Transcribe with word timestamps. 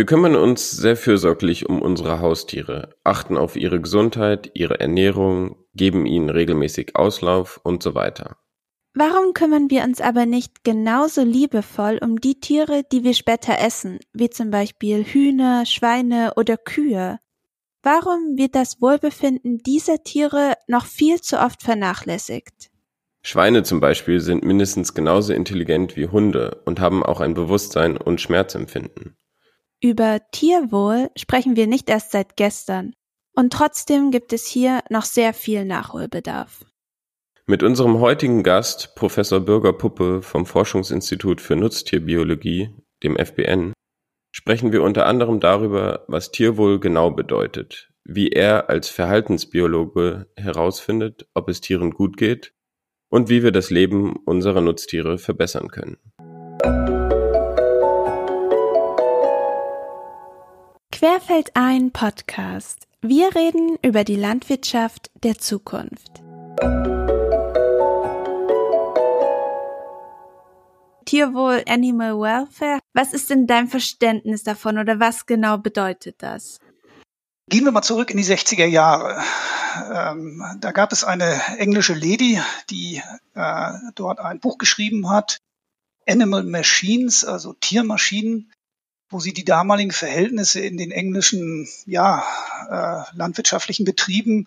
Wir 0.00 0.06
kümmern 0.06 0.34
uns 0.34 0.70
sehr 0.70 0.96
fürsorglich 0.96 1.68
um 1.68 1.82
unsere 1.82 2.20
Haustiere, 2.20 2.96
achten 3.04 3.36
auf 3.36 3.54
ihre 3.54 3.82
Gesundheit, 3.82 4.50
ihre 4.54 4.80
Ernährung, 4.80 5.56
geben 5.74 6.06
ihnen 6.06 6.30
regelmäßig 6.30 6.96
Auslauf 6.96 7.60
und 7.64 7.82
so 7.82 7.94
weiter. 7.94 8.38
Warum 8.94 9.34
kümmern 9.34 9.68
wir 9.68 9.84
uns 9.84 10.00
aber 10.00 10.24
nicht 10.24 10.64
genauso 10.64 11.22
liebevoll 11.22 11.98
um 12.02 12.18
die 12.18 12.40
Tiere, 12.40 12.82
die 12.90 13.04
wir 13.04 13.12
später 13.12 13.58
essen, 13.58 13.98
wie 14.14 14.30
zum 14.30 14.50
Beispiel 14.50 15.04
Hühner, 15.04 15.66
Schweine 15.66 16.32
oder 16.34 16.56
Kühe? 16.56 17.18
Warum 17.82 18.38
wird 18.38 18.54
das 18.54 18.80
Wohlbefinden 18.80 19.58
dieser 19.58 20.02
Tiere 20.02 20.54
noch 20.66 20.86
viel 20.86 21.20
zu 21.20 21.38
oft 21.38 21.62
vernachlässigt? 21.62 22.70
Schweine 23.20 23.64
zum 23.64 23.80
Beispiel 23.80 24.20
sind 24.20 24.44
mindestens 24.44 24.94
genauso 24.94 25.34
intelligent 25.34 25.94
wie 25.98 26.06
Hunde 26.06 26.62
und 26.64 26.80
haben 26.80 27.02
auch 27.02 27.20
ein 27.20 27.34
Bewusstsein 27.34 27.98
und 27.98 28.22
Schmerzempfinden. 28.22 29.14
Über 29.82 30.20
Tierwohl 30.30 31.08
sprechen 31.16 31.56
wir 31.56 31.66
nicht 31.66 31.88
erst 31.88 32.12
seit 32.12 32.36
gestern. 32.36 32.92
Und 33.34 33.50
trotzdem 33.50 34.10
gibt 34.10 34.34
es 34.34 34.46
hier 34.46 34.80
noch 34.90 35.04
sehr 35.04 35.32
viel 35.32 35.64
Nachholbedarf. 35.64 36.66
Mit 37.46 37.62
unserem 37.62 37.98
heutigen 37.98 38.42
Gast, 38.42 38.94
Professor 38.94 39.40
Bürger 39.40 39.72
Puppe 39.72 40.20
vom 40.20 40.44
Forschungsinstitut 40.44 41.40
für 41.40 41.56
Nutztierbiologie, 41.56 42.76
dem 43.02 43.16
FBN, 43.16 43.72
sprechen 44.32 44.70
wir 44.70 44.82
unter 44.82 45.06
anderem 45.06 45.40
darüber, 45.40 46.04
was 46.08 46.30
Tierwohl 46.30 46.78
genau 46.78 47.10
bedeutet, 47.10 47.90
wie 48.04 48.28
er 48.28 48.68
als 48.68 48.90
Verhaltensbiologe 48.90 50.26
herausfindet, 50.36 51.26
ob 51.32 51.48
es 51.48 51.62
Tieren 51.62 51.92
gut 51.92 52.18
geht 52.18 52.52
und 53.08 53.30
wie 53.30 53.42
wir 53.42 53.50
das 53.50 53.70
Leben 53.70 54.16
unserer 54.26 54.60
Nutztiere 54.60 55.16
verbessern 55.16 55.68
können. 55.68 55.96
Querfeld 61.00 61.52
ein 61.54 61.92
Podcast. 61.92 62.86
Wir 63.00 63.34
reden 63.34 63.78
über 63.80 64.04
die 64.04 64.16
Landwirtschaft 64.16 65.10
der 65.22 65.38
Zukunft. 65.38 66.20
Tierwohl, 71.06 71.64
Animal 71.66 72.20
Welfare. 72.20 72.80
Was 72.92 73.14
ist 73.14 73.30
denn 73.30 73.46
dein 73.46 73.68
Verständnis 73.68 74.42
davon 74.42 74.76
oder 74.76 75.00
was 75.00 75.24
genau 75.24 75.56
bedeutet 75.56 76.16
das? 76.18 76.58
Gehen 77.48 77.64
wir 77.64 77.72
mal 77.72 77.80
zurück 77.80 78.10
in 78.10 78.18
die 78.18 78.24
60er 78.24 78.66
Jahre. 78.66 79.22
Ähm, 79.90 80.44
da 80.58 80.70
gab 80.70 80.92
es 80.92 81.02
eine 81.02 81.40
englische 81.56 81.94
Lady, 81.94 82.38
die 82.68 83.00
äh, 83.34 83.72
dort 83.94 84.20
ein 84.20 84.38
Buch 84.38 84.58
geschrieben 84.58 85.08
hat, 85.08 85.38
Animal 86.06 86.42
Machines, 86.42 87.24
also 87.24 87.54
Tiermaschinen, 87.54 88.52
wo 89.10 89.18
sie 89.18 89.32
die 89.32 89.44
damaligen 89.44 89.90
Verhältnisse 89.90 90.60
in 90.60 90.76
den 90.76 90.92
englischen 90.92 91.68
ja, 91.84 92.24
äh, 92.68 93.16
landwirtschaftlichen 93.16 93.84
Betrieben 93.84 94.46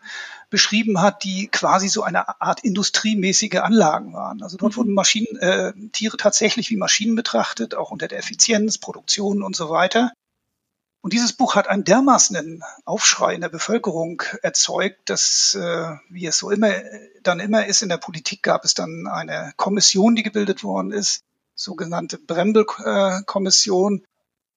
beschrieben 0.49 1.01
hat, 1.01 1.25
die 1.25 1.47
quasi 1.47 1.89
so 1.89 2.03
eine 2.03 2.41
Art 2.41 2.63
industriemäßige 2.63 3.57
Anlagen 3.57 4.13
waren. 4.13 4.41
Also 4.41 4.55
dort 4.55 4.73
mhm. 4.73 4.77
wurden 4.77 4.93
Maschinen, 4.93 5.37
äh, 5.37 5.73
Tiere 5.91 6.15
tatsächlich 6.15 6.69
wie 6.69 6.77
Maschinen 6.77 7.15
betrachtet, 7.15 7.75
auch 7.75 7.91
unter 7.91 8.07
der 8.07 8.19
Effizienz, 8.19 8.77
Produktion 8.77 9.43
und 9.43 9.55
so 9.55 9.69
weiter. 9.69 10.13
Und 11.01 11.11
dieses 11.11 11.33
Buch 11.33 11.55
hat 11.55 11.67
einen 11.67 11.83
dermaßenen 11.83 12.63
Aufschrei 12.85 13.35
in 13.35 13.41
der 13.41 13.49
Bevölkerung 13.49 14.23
erzeugt, 14.41 15.09
dass, 15.09 15.53
äh, 15.55 15.87
wie 16.09 16.25
es 16.25 16.37
so 16.37 16.49
immer 16.49 16.71
dann 17.21 17.41
immer 17.41 17.65
ist 17.65 17.81
in 17.81 17.89
der 17.89 17.97
Politik, 17.97 18.41
gab 18.41 18.63
es 18.63 18.73
dann 18.73 19.07
eine 19.07 19.51
Kommission, 19.57 20.15
die 20.15 20.23
gebildet 20.23 20.63
worden 20.63 20.93
ist, 20.93 21.23
sogenannte 21.55 22.17
Brembel-Kommission, 22.17 23.99
äh, 23.99 24.12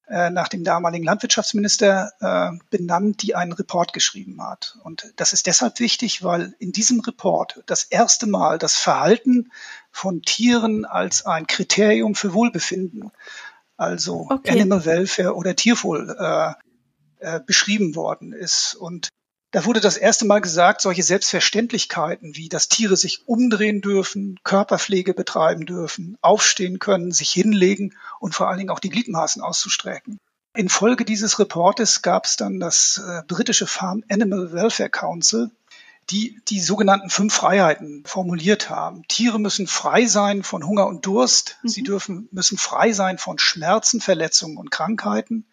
nach 0.09 0.49
dem 0.49 0.63
damaligen 0.63 1.05
Landwirtschaftsminister 1.05 2.13
äh, 2.21 2.57
benannt, 2.71 3.23
die 3.23 3.35
einen 3.35 3.53
Report 3.53 3.93
geschrieben 3.93 4.41
hat. 4.41 4.79
Und 4.85 5.13
das 5.17 5.33
ist 5.33 5.47
deshalb 5.49 5.81
wichtig, 5.81 6.23
weil 6.23 6.55
in 6.61 6.71
diesem 6.71 7.01
Report 7.01 7.63
das 7.67 7.83
erste 7.83 8.27
Mal 8.27 8.59
das 8.59 8.77
Verhalten 8.77 9.51
von 9.91 10.23
Tieren 10.23 10.85
als 10.85 11.27
ein 11.27 11.49
Kriterium 11.49 12.15
für 12.15 12.35
Wohlbefinden, 12.35 13.11
also 13.77 14.29
okay. 14.31 14.53
Animal 14.53 14.85
Welfare 14.85 15.35
oder 15.35 15.57
Tierwohl, 15.57 16.17
äh, 16.19 16.53
äh, 17.19 17.41
beschrieben 17.41 17.95
worden 17.95 18.33
ist. 18.33 18.75
Und 18.75 19.09
da 19.57 19.65
wurde 19.65 19.81
das 19.81 19.97
erste 19.97 20.27
Mal 20.27 20.43
gesagt, 20.43 20.83
solche 20.83 21.03
Selbstverständlichkeiten 21.03 22.37
wie, 22.37 22.51
dass 22.51 22.69
Tiere 22.69 22.95
sich 22.95 23.27
umdrehen 23.27 23.81
dürfen, 23.81 24.39
Körperpflege 24.45 25.15
betreiben 25.15 25.65
dürfen, 25.65 26.19
aufstehen 26.21 26.79
können, 26.79 27.11
sich 27.11 27.31
hinlegen 27.31 27.95
und 28.21 28.35
vor 28.35 28.49
allen 28.51 28.59
Dingen 28.59 28.69
auch 28.69 28.81
die 28.81 28.91
Gliedmaßen 28.91 29.41
auszustrecken. 29.41 30.19
Infolge 30.53 31.07
dieses 31.07 31.39
Reportes 31.39 32.03
gab 32.03 32.27
es 32.27 32.37
dann 32.37 32.61
das 32.61 33.03
äh, 33.03 33.23
britische 33.27 33.67
Farm 33.67 34.05
Animal 34.11 34.53
Welfare 34.53 34.91
Council, 34.91 35.51
die 36.11 36.39
die 36.49 36.61
sogenannten 36.61 37.09
fünf 37.09 37.33
Freiheiten 37.33 38.05
formuliert 38.05 38.69
haben. 38.69 39.09
Tiere 39.09 39.41
müssen 39.41 39.67
frei 39.67 40.05
sein 40.05 40.43
von 40.43 40.67
Hunger 40.67 40.87
und 40.87 41.07
Durst. 41.07 41.57
Mhm. 41.63 41.69
Sie 41.69 41.83
dürfen, 41.83 42.29
müssen 42.31 42.59
frei 42.59 42.93
sein 42.93 43.17
von 43.17 43.39
Schmerzen, 43.39 44.03
Verletzungen 44.03 44.59
und 44.59 44.71
Krankheiten, 44.71 45.47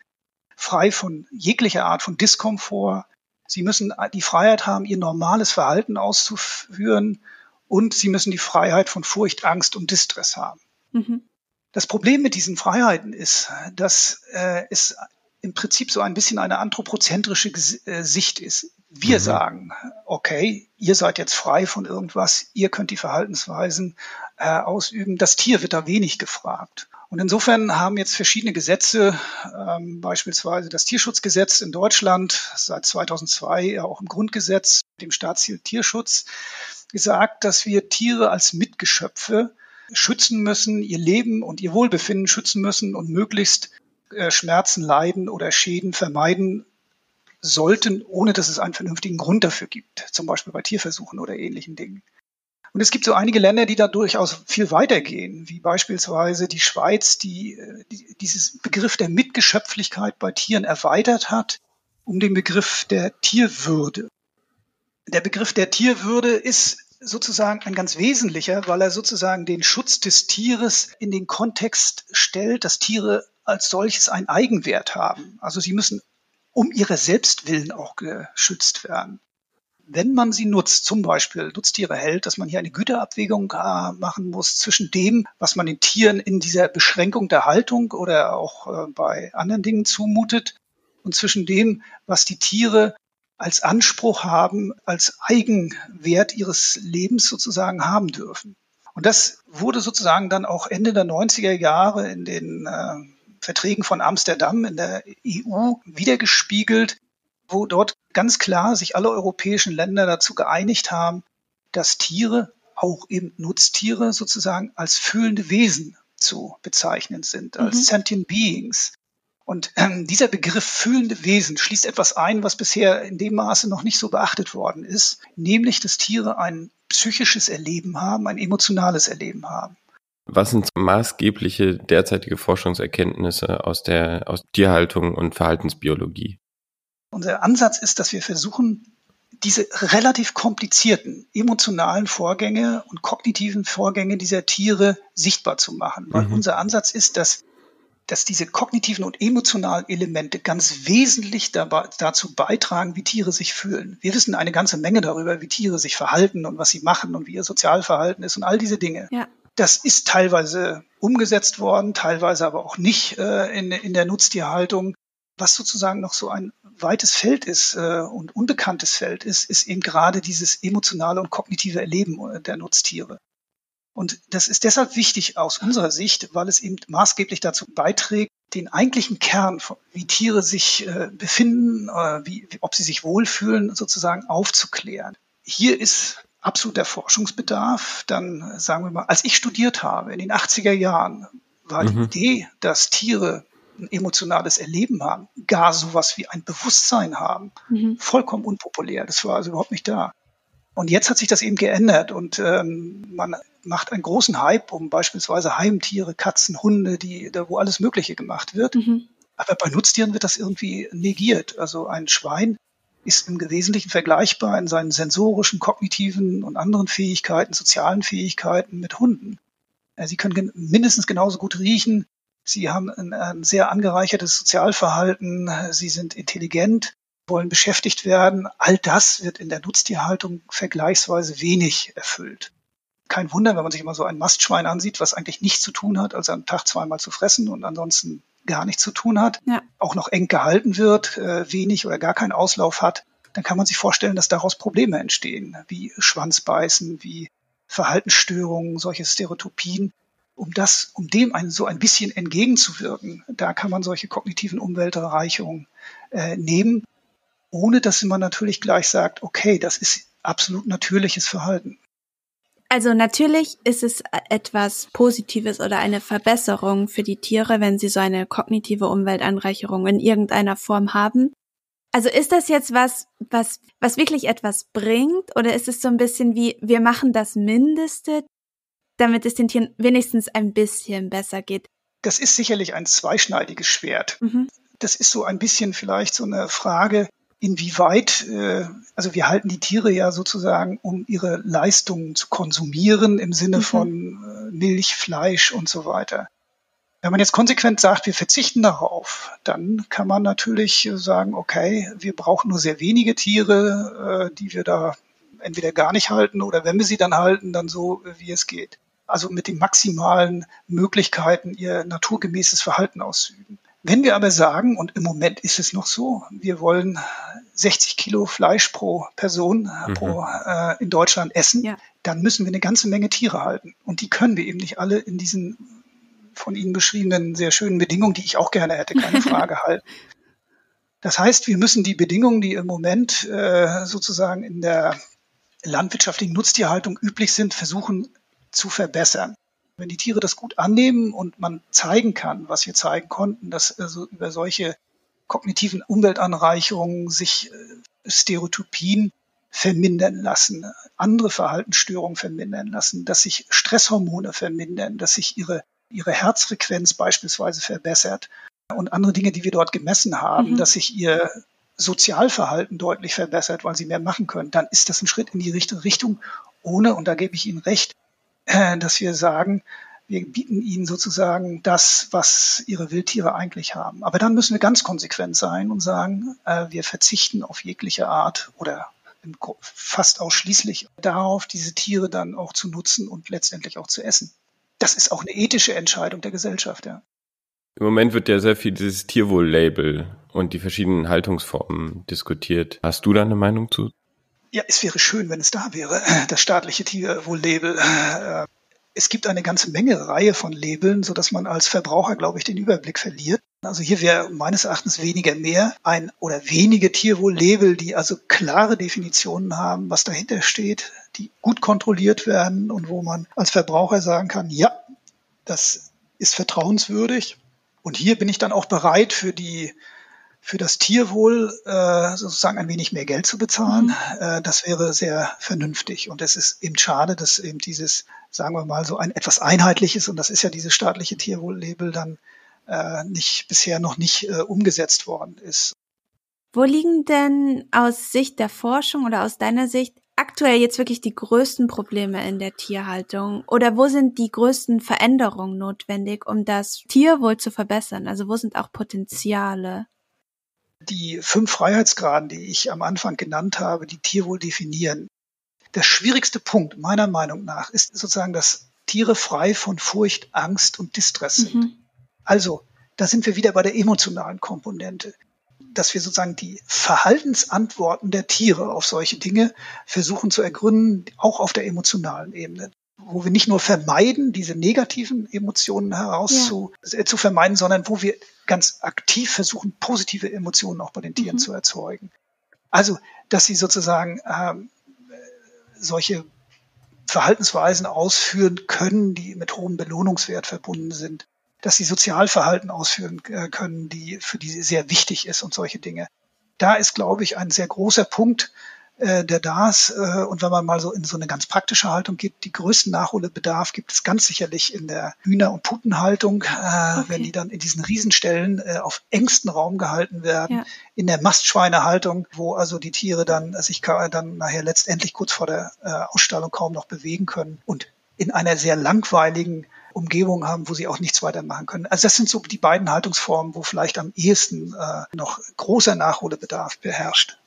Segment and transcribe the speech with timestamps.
[0.58, 3.06] frei von jeglicher Art von Diskomfort,
[3.54, 7.22] Sie müssen die Freiheit haben, ihr normales Verhalten auszuführen
[7.68, 10.60] und sie müssen die Freiheit von Furcht, Angst und Distress haben.
[10.92, 11.22] Mhm.
[11.72, 14.96] Das Problem mit diesen Freiheiten ist, dass äh, es
[15.42, 17.50] im Prinzip so ein bisschen eine anthropozentrische
[17.86, 18.72] äh, Sicht ist.
[18.90, 19.24] Wir mhm.
[19.24, 19.72] sagen,
[20.06, 23.98] okay, ihr seid jetzt frei von irgendwas, ihr könnt die Verhaltensweisen
[24.38, 25.18] äh, ausüben.
[25.18, 26.90] Das Tier wird da wenig gefragt.
[27.14, 29.16] Und insofern haben jetzt verschiedene Gesetze,
[29.56, 36.26] ähm, beispielsweise das Tierschutzgesetz in Deutschland seit 2002 ja auch im Grundgesetz, dem Staatsziel Tierschutz,
[36.92, 39.54] gesagt, dass wir Tiere als Mitgeschöpfe
[39.92, 43.70] schützen müssen, ihr Leben und ihr Wohlbefinden schützen müssen und möglichst
[44.10, 46.66] äh, Schmerzen, Leiden oder Schäden vermeiden
[47.42, 51.76] sollten, ohne dass es einen vernünftigen Grund dafür gibt, zum Beispiel bei Tierversuchen oder ähnlichen
[51.76, 52.02] Dingen.
[52.74, 57.20] Und es gibt so einige Länder, die da durchaus viel weitergehen, wie beispielsweise die Schweiz,
[57.20, 57.62] die,
[57.92, 61.62] die dieses Begriff der Mitgeschöpflichkeit bei Tieren erweitert hat,
[62.04, 64.08] um den Begriff der Tierwürde.
[65.08, 70.26] Der Begriff der Tierwürde ist sozusagen ein ganz wesentlicher, weil er sozusagen den Schutz des
[70.26, 75.38] Tieres in den Kontext stellt, dass Tiere als solches einen Eigenwert haben.
[75.42, 76.02] Also sie müssen
[76.52, 79.20] um ihre Selbstwillen auch geschützt werden
[79.86, 84.30] wenn man sie nutzt, zum Beispiel Nutztiere hält, dass man hier eine Güterabwägung äh, machen
[84.30, 88.92] muss zwischen dem, was man den Tieren in dieser Beschränkung der Haltung oder auch äh,
[88.92, 90.56] bei anderen Dingen zumutet
[91.04, 92.96] und zwischen dem, was die Tiere
[93.38, 98.56] als Anspruch haben, als Eigenwert ihres Lebens sozusagen haben dürfen.
[98.94, 102.96] Und das wurde sozusagen dann auch Ende der 90er Jahre in den äh,
[103.42, 106.98] Verträgen von Amsterdam in der EU wiedergespiegelt,
[107.54, 111.24] wo dort ganz klar sich alle europäischen Länder dazu geeinigt haben,
[111.72, 117.82] dass Tiere, auch eben Nutztiere sozusagen als fühlende Wesen zu bezeichnen sind, als mhm.
[117.82, 118.94] sentient beings.
[119.46, 123.84] Und ähm, dieser Begriff fühlende Wesen schließt etwas ein, was bisher in dem Maße noch
[123.84, 129.50] nicht so beachtet worden ist, nämlich dass Tiere ein psychisches Erleben haben, ein emotionales Erleben
[129.50, 129.76] haben.
[130.26, 136.40] Was sind maßgebliche derzeitige Forschungserkenntnisse aus der aus Tierhaltung und Verhaltensbiologie?
[137.14, 138.94] Unser Ansatz ist, dass wir versuchen,
[139.44, 146.08] diese relativ komplizierten emotionalen Vorgänge und kognitiven Vorgänge dieser Tiere sichtbar zu machen.
[146.10, 146.34] Weil mhm.
[146.34, 147.44] unser Ansatz ist, dass,
[148.08, 153.98] dass diese kognitiven und emotionalen Elemente ganz wesentlich dabei, dazu beitragen, wie Tiere sich fühlen.
[154.02, 157.28] Wir wissen eine ganze Menge darüber, wie Tiere sich verhalten und was sie machen und
[157.28, 159.08] wie ihr Sozialverhalten ist und all diese Dinge.
[159.12, 159.28] Ja.
[159.56, 164.96] Das ist teilweise umgesetzt worden, teilweise aber auch nicht äh, in, in der Nutztierhaltung.
[165.38, 169.82] Was sozusagen noch so ein weites Feld ist äh, und unbekanntes Feld ist, ist eben
[169.82, 173.20] gerade dieses emotionale und kognitive Erleben äh, der Nutztiere.
[173.94, 178.68] Und das ist deshalb wichtig aus unserer Sicht, weil es eben maßgeblich dazu beiträgt, den
[178.68, 185.16] eigentlichen Kern, wie Tiere sich äh, befinden, äh, wie, ob sie sich wohlfühlen, sozusagen aufzuklären.
[185.44, 188.04] Hier ist absoluter Forschungsbedarf.
[188.08, 191.28] Dann sagen wir mal, als ich studiert habe in den 80er Jahren,
[191.64, 192.10] war mhm.
[192.10, 193.46] die Idee, dass Tiere
[193.80, 197.98] ein emotionales Erleben haben, gar sowas wie ein Bewusstsein haben, mhm.
[198.00, 199.06] vollkommen unpopulär.
[199.06, 200.12] Das war also überhaupt nicht da.
[200.76, 204.90] Und jetzt hat sich das eben geändert und ähm, man macht einen großen Hype um
[204.90, 208.76] beispielsweise Heimtiere, Katzen, Hunde, die, da wo alles Mögliche gemacht wird.
[208.76, 209.08] Mhm.
[209.36, 211.60] Aber bei Nutztieren wird das irgendwie negiert.
[211.60, 212.58] Also ein Schwein
[213.06, 219.40] ist im Wesentlichen vergleichbar in seinen sensorischen, kognitiven und anderen Fähigkeiten, sozialen Fähigkeiten mit Hunden.
[220.06, 222.08] Sie können mindestens genauso gut riechen,
[222.44, 226.96] Sie haben ein, ein sehr angereichertes Sozialverhalten, sie sind intelligent,
[227.28, 228.48] wollen beschäftigt werden.
[228.58, 232.52] All das wird in der Nutztierhaltung vergleichsweise wenig erfüllt.
[233.08, 236.00] Kein Wunder, wenn man sich immer so ein Mastschwein ansieht, was eigentlich nichts zu tun
[236.00, 239.62] hat, als am Tag zweimal zu fressen und ansonsten gar nichts zu tun hat, ja.
[239.80, 243.66] auch noch eng gehalten wird, äh, wenig oder gar keinen Auslauf hat, dann kann man
[243.66, 247.30] sich vorstellen, dass daraus Probleme entstehen, wie Schwanzbeißen, wie
[247.68, 249.94] Verhaltensstörungen, solche Stereotypien
[250.36, 255.68] um das, um dem ein, so ein bisschen entgegenzuwirken, da kann man solche kognitiven Umwelterreichungen
[256.12, 256.84] äh, nehmen,
[257.52, 261.78] ohne dass man natürlich gleich sagt, okay, das ist absolut natürliches Verhalten.
[262.70, 268.00] Also natürlich ist es etwas Positives oder eine Verbesserung für die Tiere, wenn sie so
[268.00, 271.34] eine kognitive Umweltanreicherung in irgendeiner Form haben.
[271.92, 275.98] Also ist das jetzt was, was, was wirklich etwas bringt oder ist es so ein
[275.98, 278.26] bisschen wie, wir machen das Mindeste,
[278.98, 281.70] damit es den Tieren wenigstens ein bisschen besser geht.
[282.02, 284.18] Das ist sicherlich ein zweischneidiges Schwert.
[284.20, 284.50] Mhm.
[284.80, 287.08] Das ist so ein bisschen vielleicht so eine Frage,
[287.44, 293.34] inwieweit, äh, also wir halten die Tiere ja sozusagen, um ihre Leistungen zu konsumieren im
[293.34, 293.62] Sinne mhm.
[293.62, 296.28] von äh, Milch, Fleisch und so weiter.
[297.02, 302.16] Wenn man jetzt konsequent sagt, wir verzichten darauf, dann kann man natürlich sagen, okay, wir
[302.16, 304.96] brauchen nur sehr wenige Tiere, äh, die wir da
[305.44, 308.80] entweder gar nicht halten oder wenn wir sie dann halten, dann so, wie es geht
[309.06, 313.60] also mit den maximalen Möglichkeiten ihr naturgemäßes Verhalten ausüben.
[313.84, 316.98] Wenn wir aber sagen, und im Moment ist es noch so, wir wollen
[317.54, 319.94] 60 Kilo Fleisch pro Person mhm.
[319.94, 321.78] pro, äh, in Deutschland essen, ja.
[322.02, 323.76] dann müssen wir eine ganze Menge Tiere halten.
[323.84, 325.58] Und die können wir eben nicht alle in diesen
[326.34, 329.86] von Ihnen beschriebenen sehr schönen Bedingungen, die ich auch gerne hätte, keine Frage halten.
[331.02, 334.98] Das heißt, wir müssen die Bedingungen, die im Moment äh, sozusagen in der
[335.64, 338.10] landwirtschaftlichen Nutztierhaltung üblich sind, versuchen
[338.52, 339.36] zu verbessern.
[339.78, 343.80] Wenn die Tiere das gut annehmen und man zeigen kann, was wir zeigen konnten, dass
[343.80, 344.76] also über solche
[345.28, 349.12] kognitiven Umweltanreicherungen sich äh, Stereotypien
[349.50, 350.66] vermindern lassen,
[350.98, 358.30] andere Verhaltensstörungen vermindern lassen, dass sich Stresshormone vermindern, dass sich ihre, ihre Herzfrequenz beispielsweise verbessert
[358.76, 360.58] und andere Dinge, die wir dort gemessen haben, mhm.
[360.58, 361.30] dass sich ihr
[361.78, 365.52] Sozialverhalten deutlich verbessert, weil sie mehr machen können, dann ist das ein Schritt in die
[365.52, 366.20] richtige Richtung,
[366.62, 367.94] ohne, und da gebe ich Ihnen recht,
[368.46, 369.64] äh, dass wir sagen,
[370.08, 374.04] wir bieten ihnen sozusagen das, was ihre Wildtiere eigentlich haben.
[374.04, 378.52] Aber dann müssen wir ganz konsequent sein und sagen, äh, wir verzichten auf jegliche Art
[378.58, 378.88] oder
[379.62, 384.34] fast ausschließlich darauf, diese Tiere dann auch zu nutzen und letztendlich auch zu essen.
[384.80, 387.02] Das ist auch eine ethische Entscheidung der Gesellschaft, ja.
[387.76, 392.80] Im Moment wird ja sehr viel dieses Tierwohl-Label und die verschiedenen Haltungsformen diskutiert.
[392.84, 393.90] Hast du da eine Meinung zu?
[394.52, 397.76] Ja, es wäre schön, wenn es da wäre, das staatliche Tierwohl-Label.
[397.78, 398.46] Äh,
[398.94, 402.44] es gibt eine ganze Menge Reihe von Labeln, so dass man als Verbraucher, glaube ich,
[402.44, 403.42] den Überblick verliert.
[403.64, 409.58] Also hier wäre meines Erachtens weniger mehr ein oder wenige Tierwohl-Label, die also klare Definitionen
[409.58, 414.52] haben, was dahinter steht, die gut kontrolliert werden und wo man als Verbraucher sagen kann,
[414.52, 414.72] ja,
[415.46, 417.38] das ist vertrauenswürdig.
[417.84, 419.74] Und hier bin ich dann auch bereit für die
[420.46, 423.86] für das Tierwohl äh, sozusagen ein wenig mehr Geld zu bezahlen.
[423.86, 424.18] Mhm.
[424.20, 426.10] Äh, das wäre sehr vernünftig.
[426.10, 430.10] Und es ist eben schade, dass eben dieses, sagen wir mal, so ein etwas einheitliches,
[430.10, 432.18] und das ist ja dieses staatliche Tierwohl-Label, dann
[432.68, 435.72] äh, nicht bisher noch nicht äh, umgesetzt worden ist.
[436.52, 441.16] Wo liegen denn aus Sicht der Forschung oder aus deiner Sicht aktuell jetzt wirklich die
[441.16, 443.44] größten Probleme in der Tierhaltung?
[443.48, 448.08] Oder wo sind die größten Veränderungen notwendig, um das Tierwohl zu verbessern?
[448.08, 449.88] Also wo sind auch Potenziale?
[450.82, 455.08] Die fünf Freiheitsgraden, die ich am Anfang genannt habe, die Tierwohl definieren.
[455.76, 460.98] Der schwierigste Punkt meiner Meinung nach ist sozusagen, dass Tiere frei von Furcht, Angst und
[460.98, 461.56] Distress sind.
[461.56, 461.74] Mhm.
[462.24, 462.68] Also,
[462.98, 465.14] da sind wir wieder bei der emotionalen Komponente
[465.74, 469.54] dass wir sozusagen die Verhaltensantworten der Tiere auf solche Dinge
[469.86, 472.72] versuchen zu ergründen, auch auf der emotionalen Ebene
[473.06, 478.02] wo wir nicht nur vermeiden, diese negativen Emotionen heraus zu, äh, zu vermeiden, sondern wo
[478.02, 478.16] wir
[478.46, 481.40] ganz aktiv versuchen, positive Emotionen auch bei den Tieren mhm.
[481.40, 482.12] zu erzeugen.
[482.70, 482.98] Also,
[483.30, 484.70] dass sie sozusagen ähm,
[485.76, 486.26] solche
[487.08, 491.28] Verhaltensweisen ausführen können, die mit hohem Belohnungswert verbunden sind
[491.64, 496.08] dass sie Sozialverhalten ausführen äh, können, die für die sehr wichtig ist und solche Dinge.
[496.58, 498.52] Da ist, glaube ich, ein sehr großer Punkt,
[498.98, 499.90] äh, der da ist.
[499.92, 502.92] Äh, und wenn man mal so in so eine ganz praktische Haltung geht, die größten
[502.92, 507.04] Nachholbedarf gibt es ganz sicherlich in der Hühner- und Putenhaltung, okay.
[507.08, 510.58] wenn die dann in diesen Riesenstellen auf engstem Raum gehalten werden.
[510.58, 510.66] Ja.
[510.96, 515.72] In der Mastschweinehaltung, wo also die Tiere dann sich dann nachher letztendlich kurz vor der
[516.12, 517.62] Ausstallung kaum noch bewegen können.
[517.66, 521.86] Und in einer sehr langweiligen Umgebung haben, wo sie auch nichts weiter machen können.
[521.86, 526.78] Also das sind so die beiden Haltungsformen, wo vielleicht am ehesten äh, noch großer Nachholbedarf
[526.80, 527.38] beherrscht.